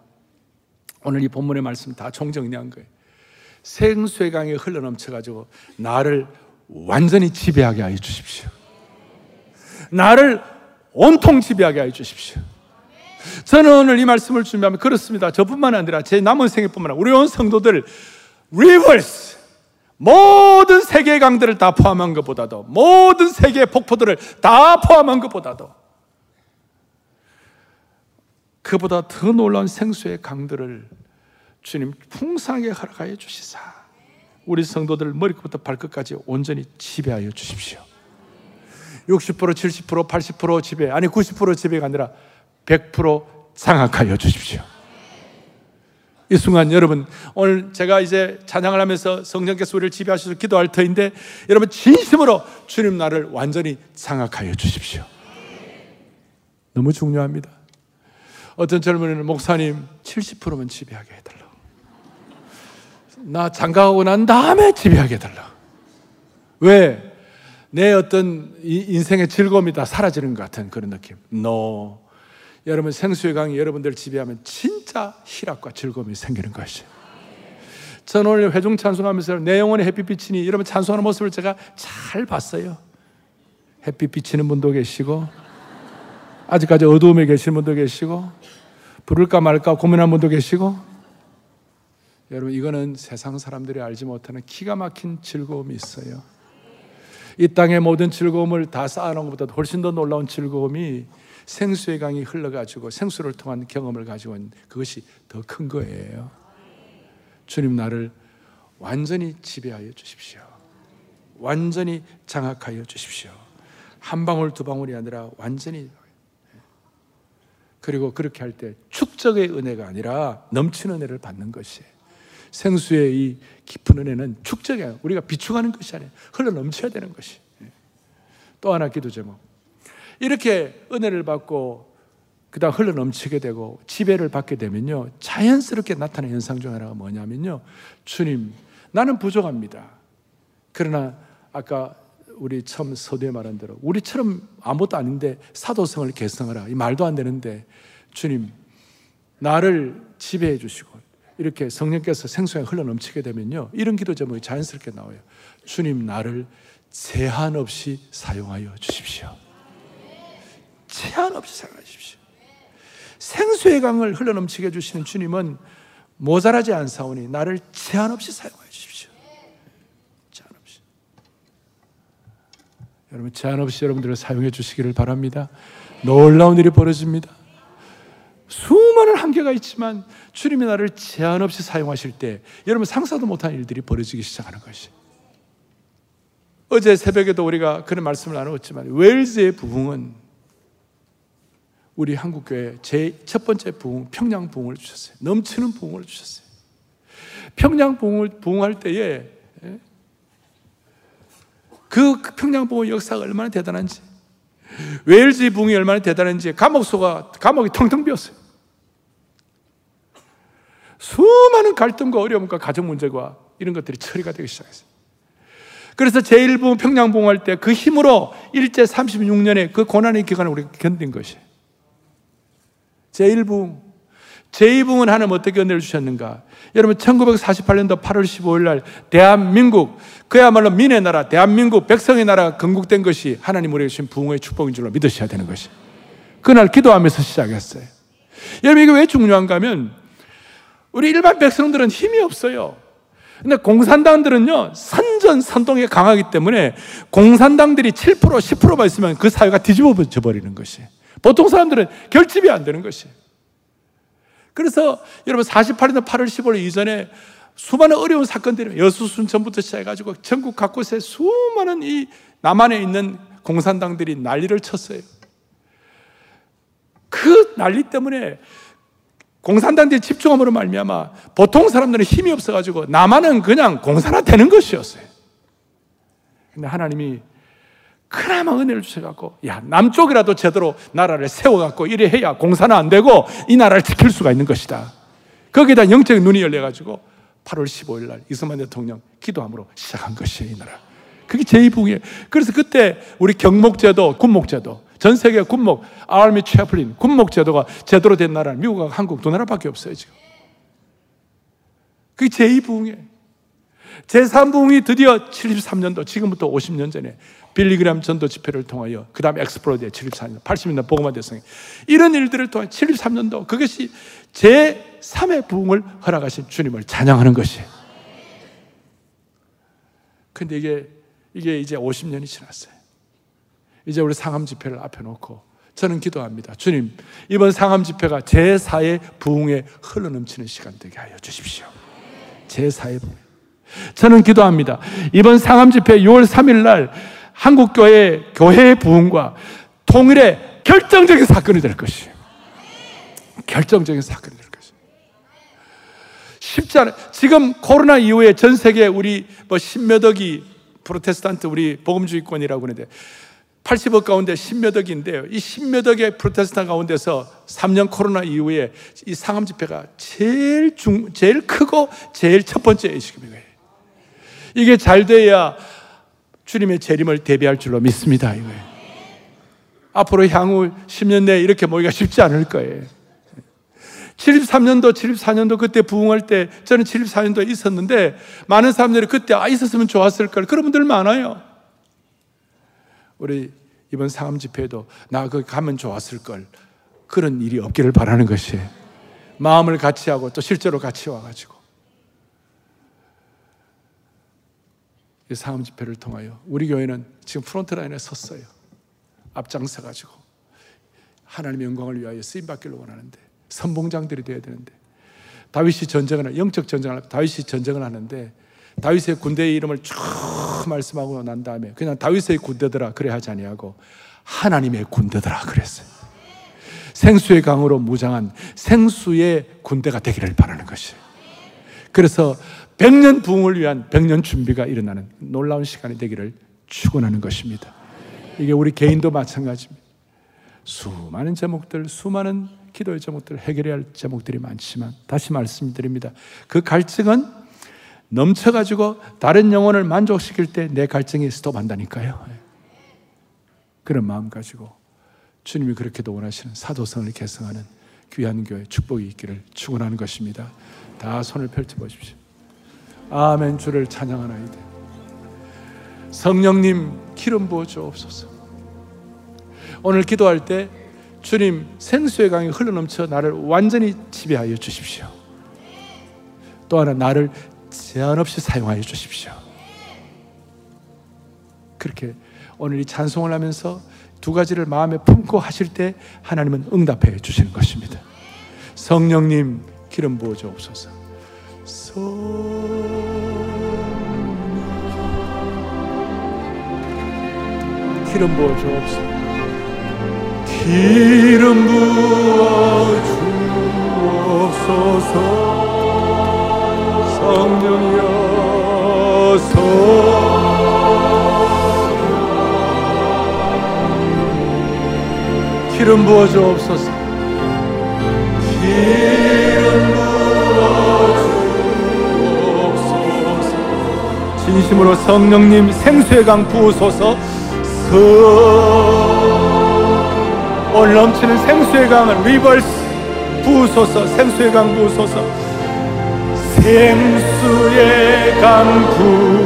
[1.04, 2.88] 오늘 이 본문의 말씀 다 총정리한 거예요.
[3.64, 6.28] 생수의 강에 흘러넘쳐가지고 나를
[6.68, 8.50] 완전히 지배하게 하여 주십시오.
[9.92, 10.42] 나를
[10.94, 12.42] 온통 지배하게 하여 주십시오.
[13.46, 15.32] 저는 오늘 이 말씀을 준비하면 그렇습니다.
[15.32, 17.84] 저뿐만 아니라 제 남은 생애뿐만 아니라 우리 온 성도들
[18.52, 19.38] rivers
[19.98, 25.79] 모든 세계의 강들을 다 포함한 것보다도 모든 세계의 폭포들을 다 포함한 것보다도
[28.70, 30.88] 그보다 더 놀라운 생수의 강들을
[31.64, 33.60] 주님 풍성하게 허락하여 주시사
[34.46, 37.80] 우리 성도들 머리부터 발끝까지 온전히 지배하여 주십시오.
[39.08, 42.12] 60% 70% 80% 지배 아니 90% 지배가 아니라
[42.68, 44.62] 100% 장악하여 주십시오.
[46.30, 51.10] 이 순간 여러분 오늘 제가 이제 찬양을 하면서 성령께서 우리를 지배하셔서 기도할 터인데
[51.50, 55.04] 여러분 진심으로 주님 나를 완전히 장악하여 주십시오.
[56.76, 57.59] 너무 중요합니다.
[58.60, 61.50] 어떤 젊은이는 목사님 70%만 지배하게 해달라.
[63.20, 65.54] 나 장가하고 난 다음에 지배하게 해달라.
[66.60, 67.02] 왜?
[67.70, 71.16] 내 어떤 인생의 즐거움이 다 사라지는 것 같은 그런 느낌.
[71.32, 72.00] No.
[72.68, 76.90] 여러분 생수의 강이 여러분들 지배하면 진짜 희락과 즐거움이 생기는 것이에요.
[78.06, 82.76] 저는 오늘 회중 찬송하면서 내 영혼의 햇빛 비치니 여러분 찬송하는 모습을 제가 잘 봤어요.
[83.88, 85.49] 햇빛 비치는 분도 계시고
[86.52, 88.28] 아직까지 어두움에 계신 분도 계시고
[89.06, 90.76] 부를까 말까 고민한 분도 계시고
[92.32, 96.24] 여러분 이거는 세상 사람들이 알지 못하는 기가 막힌 즐거움이 있어요.
[97.38, 101.06] 이 땅의 모든 즐거움을 다 쌓아놓은 것보다 훨씬 더 놀라운 즐거움이
[101.46, 106.32] 생수의 강이 흘러가지고 생수를 통한 경험을 가지고 온 그것이 더 큰 거예요.
[107.46, 108.12] 주님 나를
[108.80, 110.42] 완전히 지배하여 주십시오.
[111.38, 113.32] 완전히 장악하여 주십시오.
[114.00, 115.90] 한 방울 두 방울이 아니라 완전히
[117.90, 121.82] 그리고 그렇게 할 때 축적의 은혜가 아니라 넘치는 은혜를 받는 것이
[122.52, 127.40] 생수의 이 깊은 은혜는 축적이 아니라 우리가 비축하는 것이 아니라 흘러 넘쳐야 되는 것이.
[128.62, 129.40] 또 하나 기도 제목.
[130.20, 131.92] 이렇게 은혜를 받고
[132.52, 137.62] 그다음 흘러 넘치게 되고 지배를 받게 되면요 자연스럽게 나타나는 현상 중 하나가 뭐냐면요
[138.06, 138.54] 주님
[138.92, 139.90] 나는 부족합니다.
[140.74, 141.18] 그러나
[141.52, 141.96] 아까
[142.40, 147.66] 우리 처음 서두에 말한 대로 우리처럼 아무것도 아닌데 사도성을 개성하라 이 말도 안 되는데
[148.14, 148.52] 주님
[149.40, 151.00] 나를 지배해 주시고
[151.38, 155.20] 이렇게 성령께서 생수에 흘러 넘치게 되면요 이런 기도 제목이 자연스럽게 나와요.
[155.66, 156.46] 주님 나를
[156.90, 159.36] 제한 없이 사용하여 주십시오.
[160.88, 162.20] 제한 없이 사용하십시오.
[163.20, 165.58] 생수의 강을 흘러넘치게 해주시는 주님은
[166.18, 169.10] 모자라지 않사오니 나를 제한 없이 사용하여 주십시오.
[170.32, 170.80] 제한 없이.
[173.12, 175.50] 여러분 제한 없이 여러분들을 사용해 주시기를 바랍니다.
[176.04, 177.30] 놀라운 일이 벌어집니다.
[178.48, 184.60] 수많은 한계가 있지만 주님이 나를 제한 없이 사용하실 때 여러분 상사도 못한 일들이 벌어지기 시작하는
[184.60, 184.90] 것이.
[186.70, 190.14] 어제 새벽에도 우리가 그런 말씀을 나누었지만 웰즈의 부흥은
[191.96, 195.18] 우리 한국 교회 제 첫 번째 부흥, 평양 부흥을 주셨어요.
[195.20, 196.48] 넘치는 부흥을 주셨어요.
[197.56, 199.39] 평양 부흥을 부흥할 때에 예?
[201.90, 204.02] 그 평양 부흥 역사가 얼마나 대단한지,
[205.06, 208.36] 웨일즈 부흥이 얼마나 대단한지 감옥소가 감옥이 텅텅 비었어요.
[211.00, 214.88] 수많은 갈등과 어려움과 가정 문제가 이런 것들이 처리가 되기 시작했어요.
[215.96, 221.42] 그래서 제1부흥 평양 부흥할 때 그 힘으로 일제 36년의 그 고난의 기간을 우리가 견딘 것이에요.
[223.12, 223.89] 제1부흥.
[224.52, 226.42] 제2부흥은 하나님 어떻게 은혜를 주셨는가?
[226.76, 233.74] 여러분 1948년도 8월 15일 날 대한민국 그야말로 민의 나라 대한민국 백성의 나라가 건국된 것이 하나님
[233.74, 235.70] 우리에게 주신 부흥의 축복인 줄로 믿으셔야 되는 것이.
[236.42, 237.84] 그날 기도하면서 시작했어요.
[238.64, 239.92] 여러분 이게 왜 중요한가 하면
[240.92, 242.78] 우리 일반 백성들은 힘이 없어요.
[243.42, 246.76] 근데 공산당들은요 선전 선동에 강하기 때문에
[247.10, 250.82] 공산당들이 7% 10%만 있으면 그 사회가 뒤집어져 버리는 것이.
[251.22, 253.08] 보통 사람들은 결집이 안 되는 것이
[254.60, 257.10] 그래서 여러분 48년 8월 15일 이전에
[257.56, 262.08] 수많은 어려운 사건들이 여수 순천부터 시작해가지고 전국 각곳에 수많은 이
[262.42, 265.00] 남한에 있는 공산당들이 난리를 쳤어요.
[267.08, 268.40] 그 난리 때문에
[269.40, 275.04] 공산당들이 집중함으로 말미암아 보통 사람들은 힘이 없어가지고 남한은 그냥 공산화 되는 것이었어요.
[276.54, 277.22] 근데 하나님이
[278.10, 283.84] 그나마 은혜를 주셔갖고, 야, 남쪽이라도 제대로 나라를 세워갖고 이래 해야 공산화 안 되고 이 나라를
[283.84, 284.92] 지킬 수가 있는 것이다.
[285.52, 287.00] 거기에다 영적인 눈이 열려가지고
[287.46, 290.72] 8월 15일 날 이승만 대통령 기도함으로 시작한 것이에요, 이 나라.
[291.28, 292.02] 그게 제2부흥이에요.
[292.30, 298.88] 그래서 그때 우리 경목제도, 군목제도, 전 세계 군목, army chaplain, 군목제도가 제대로 된 나라는 미국과
[298.90, 300.16] 한국 두 나라밖에 없어요, 지금.
[302.16, 303.09] 그게 제2부흥이에요.
[304.08, 307.18] 제3부흥이 드디어 73년도, 지금부터 50년 전에
[307.54, 311.42] 빌리그람 전도 집회를 통하여 그 다음에 엑스플로 74년, 80년대 복음화 대성회
[311.88, 313.92] 이런 일들을 통해 73년도 그것이
[314.34, 317.68] 제3의 부흥을 허락하신 주님을 찬양하는 것이에요.
[320.34, 320.88] 근데 이게
[321.34, 322.74] 이게 이제 50년이 지났어요.
[323.86, 325.42] 이제 우리 상암 집회를 앞에 놓고
[325.76, 326.56] 저는 기도합니다.
[326.56, 326.96] 주님,
[327.30, 331.66] 이번 상암 집회가 제4의 부흥에 흘러넘치는 시간 되게 하여 주십시오.
[332.48, 333.29] 제4의 부흥.
[333.96, 334.80] 저는 기도합니다.
[335.14, 336.92] 이번 상암 집회 6월 3일 날
[337.34, 339.36] 한국 교회 교회의 부흥과
[339.86, 342.14] 통일의 결정적인 사건이 될 것이에요.
[343.46, 344.76] 결정적인 사건이 될 것이에요.
[346.40, 346.96] 쉽지 않아요.
[347.12, 350.44] 지금 코로나 이후에 전 세계 우리 뭐 십몇 억이
[350.84, 352.86] 프로테스탄트 우리 복음주의권이라고 하는데
[353.64, 355.26] 80억 가운데 십몇 억인데요.
[355.30, 358.72] 이 십몇 억의 프로테스탄트 가운데서 3년 코로나 이후에
[359.06, 363.49] 이 상암 집회가 제일 중, 제일 크고 제일 첫 번째 예식입니다.
[364.56, 365.56] 이게 잘 돼야
[366.46, 368.34] 주님의 재림을 대비할 줄로 믿습니다.
[368.34, 368.70] 이거예요.
[369.94, 372.84] 앞으로 향후 10년 내에 이렇게 모이기가 쉽지 않을 거예요.
[374.18, 380.46] 73년도, 74년도 그때 부흥할 때 저는 74년도에 있었는데 많은 사람들이 그때 아 있었으면 좋았을 걸
[380.46, 381.42] 그런 분들 많아요.
[383.18, 383.52] 우리
[383.94, 386.48] 이번 상암 집회도 나 거기 가면 좋았을 걸
[387.08, 388.68] 그런 일이 없기를 바라는 것이에요.
[389.38, 391.59] 마음을 같이 하고 또 실제로 같이 와가지고
[395.32, 398.42] 이 상암 집회를 통하여 우리 교회는 지금 프론트라인에 섰어요.
[399.34, 400.12] 앞장서 가지고
[401.26, 403.18] 하나님의 영광을 위하여 쓰임 받기를 원하는데
[403.50, 404.74] 선봉장들이 되어야 되는데
[405.52, 408.34] 다윗이 전쟁을 영적 전쟁을 다윗이 전쟁을 하는데
[408.82, 409.96] 다윗의 군대의 이름을 쭉
[410.68, 413.76] 말씀하고 난 다음에 그냥 다윗의 군대더라 그래 하지 아니하고
[414.24, 415.88] 하나님의 군대더라 그랬어요.
[416.94, 421.00] 생수의 강으로 무장한 생수의 군대가 되기를 바라는 것이에요.
[421.92, 422.36] 그래서
[422.80, 426.34] 백년 부흥을 위한 백년 준비가 일어나는 놀라운 시간이 되기를
[426.68, 427.74] 축원하는 것입니다.
[428.40, 429.84] 이게 우리 개인도 마찬가지입니다.
[430.64, 436.12] 수많은 제목들, 수많은 기도의 제목들 해결해야 할 제목들이 많지만 다시 말씀드립니다.
[436.48, 437.26] 그 갈증은
[438.08, 442.26] 넘쳐가지고 다른 영혼을 만족시킬 때 내 갈증이 스톱한다니까요.
[443.84, 444.72] 그런 마음 가지고
[445.44, 447.62] 주님이 그렇게도 원하시는 사도성을 개성하는
[448.14, 450.50] 귀한 교회 축복이 있기를 축원하는 것입니다.
[450.98, 452.19] 다 손을 펼쳐 보십시오.
[453.10, 454.54] 아멘 주를 찬양하나이다.
[456.12, 458.28] 성령님 기름 부어 주옵소서.
[459.82, 460.70] 오늘 기도할 때
[461.22, 465.08] 주님 생수의 강이 흘러넘쳐 나를 완전히 지배하여 주십시오.
[466.68, 467.30] 또 하나 나를
[467.70, 469.32] 제한 없이 사용하여 주십시오.
[471.78, 472.14] 그렇게
[472.58, 473.82] 오늘 이 찬송을 하면서
[474.22, 478.00] 두 가지를 마음에 품고 하실 때 하나님은 응답해 주시는 것입니다.
[478.76, 480.99] 성령님 기름 부어 주옵소서.
[488.12, 489.02] 기름 부어 주옵소서.
[490.46, 492.86] 기름 부어
[494.52, 495.14] 주옵소서.
[497.18, 498.20] 성령이여서
[505.76, 506.92] 기름 부어 주옵소서.
[508.62, 509.99] 기름
[514.70, 517.18] 진심으로 성령님 생수의 강 부으소서.
[520.74, 522.68] 오늘 넘치는 생수의 강을 rivers
[523.44, 524.06] 부으소서.
[524.06, 525.24] 생수의 강 부으소서.
[526.60, 529.40] 생수의 강 부으소서.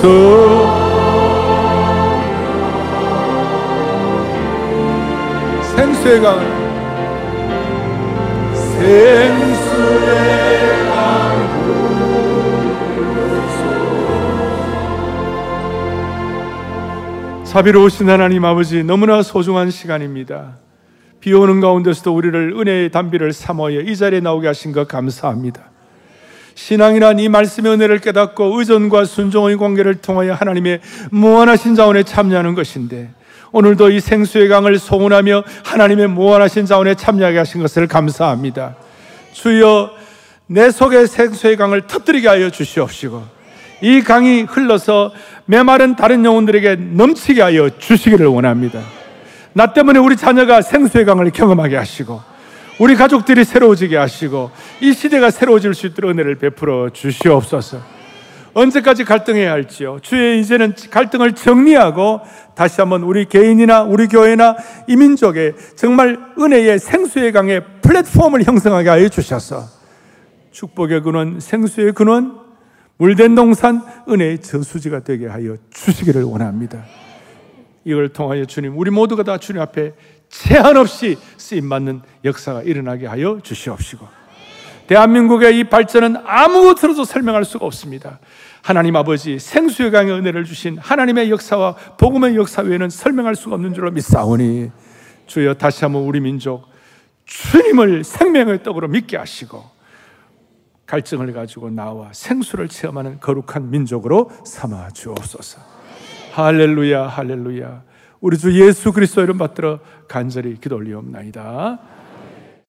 [0.00, 0.02] 소
[5.76, 6.51] 생수의 강을
[8.82, 10.42] 생수의
[17.44, 20.56] 자비로우신 하나님 아버지 너무나 소중한 시간입니다.
[21.20, 25.70] 비 오는 가운데서도 우리를 은혜의 단비를 삼어여 이 자리에 나오게 하신 것 감사합니다.
[26.54, 30.80] 신앙이란 이 말씀의 은혜를 깨닫고 의존과 순종의 관계를 통하여 하나님의
[31.10, 33.10] 무한하신 자원에 참여하는 것인데
[33.52, 38.76] 오늘도 이 생수의 강을 소문하며 하나님의 무한하신 자원에 참여하게 하신 것을 감사합니다.
[39.32, 39.90] 주여
[40.46, 43.22] 내 속에 생수의 강을 터뜨리게 하여 주시옵시고
[43.82, 45.12] 이 강이 흘러서
[45.44, 48.80] 메마른 다른 영혼들에게 넘치게 하여 주시기를 원합니다.
[49.52, 52.20] 나 때문에 우리 자녀가 생수의 강을 경험하게 하시고
[52.78, 54.50] 우리 가족들이 새로워지게 하시고
[54.80, 58.01] 이 시대가 새로워질 수 있도록 은혜를 베풀어 주시옵소서.
[58.54, 59.98] 언제까지 갈등해야 할지요?
[60.02, 62.20] 주의 이제는 갈등을 정리하고
[62.54, 69.08] 다시 한번 우리 개인이나 우리 교회나 이 민족에 정말 은혜의 생수의 강의 플랫폼을 형성하게 하여
[69.08, 69.64] 주셔서
[70.50, 72.40] 축복의 근원, 생수의 근원,
[72.98, 76.84] 물된 동산, 은혜의 저수지가 되게 하여 주시기를 원합니다.
[77.84, 79.94] 이걸 통하여 주님, 우리 모두가 다 주님 앞에
[80.28, 84.21] 제한 없이 쓰임 받는 역사가 일어나게 하여 주시옵시고,
[84.92, 88.18] 대한민국의 이 발전은 아무것으로도 설명할 수가 없습니다.
[88.60, 93.90] 하나님 아버지 생수의 강의 은혜를 주신 하나님의 역사와 복음의 역사 외에는 설명할 수가 없는 줄로
[93.90, 94.70] 믿사오니
[95.26, 96.66] 주여 다시 한번 우리 민족
[97.24, 99.64] 주님을 생명의 떡으로 믿게 하시고
[100.84, 105.58] 갈증을 가지고 나와 생수를 체험하는 거룩한 민족으로 삼아 주옵소서.
[106.32, 107.82] 할렐루야, 할렐루야.
[108.20, 111.78] 우리 주 예수 그리스도 이름 받들어 간절히 기도 올리옵나이다.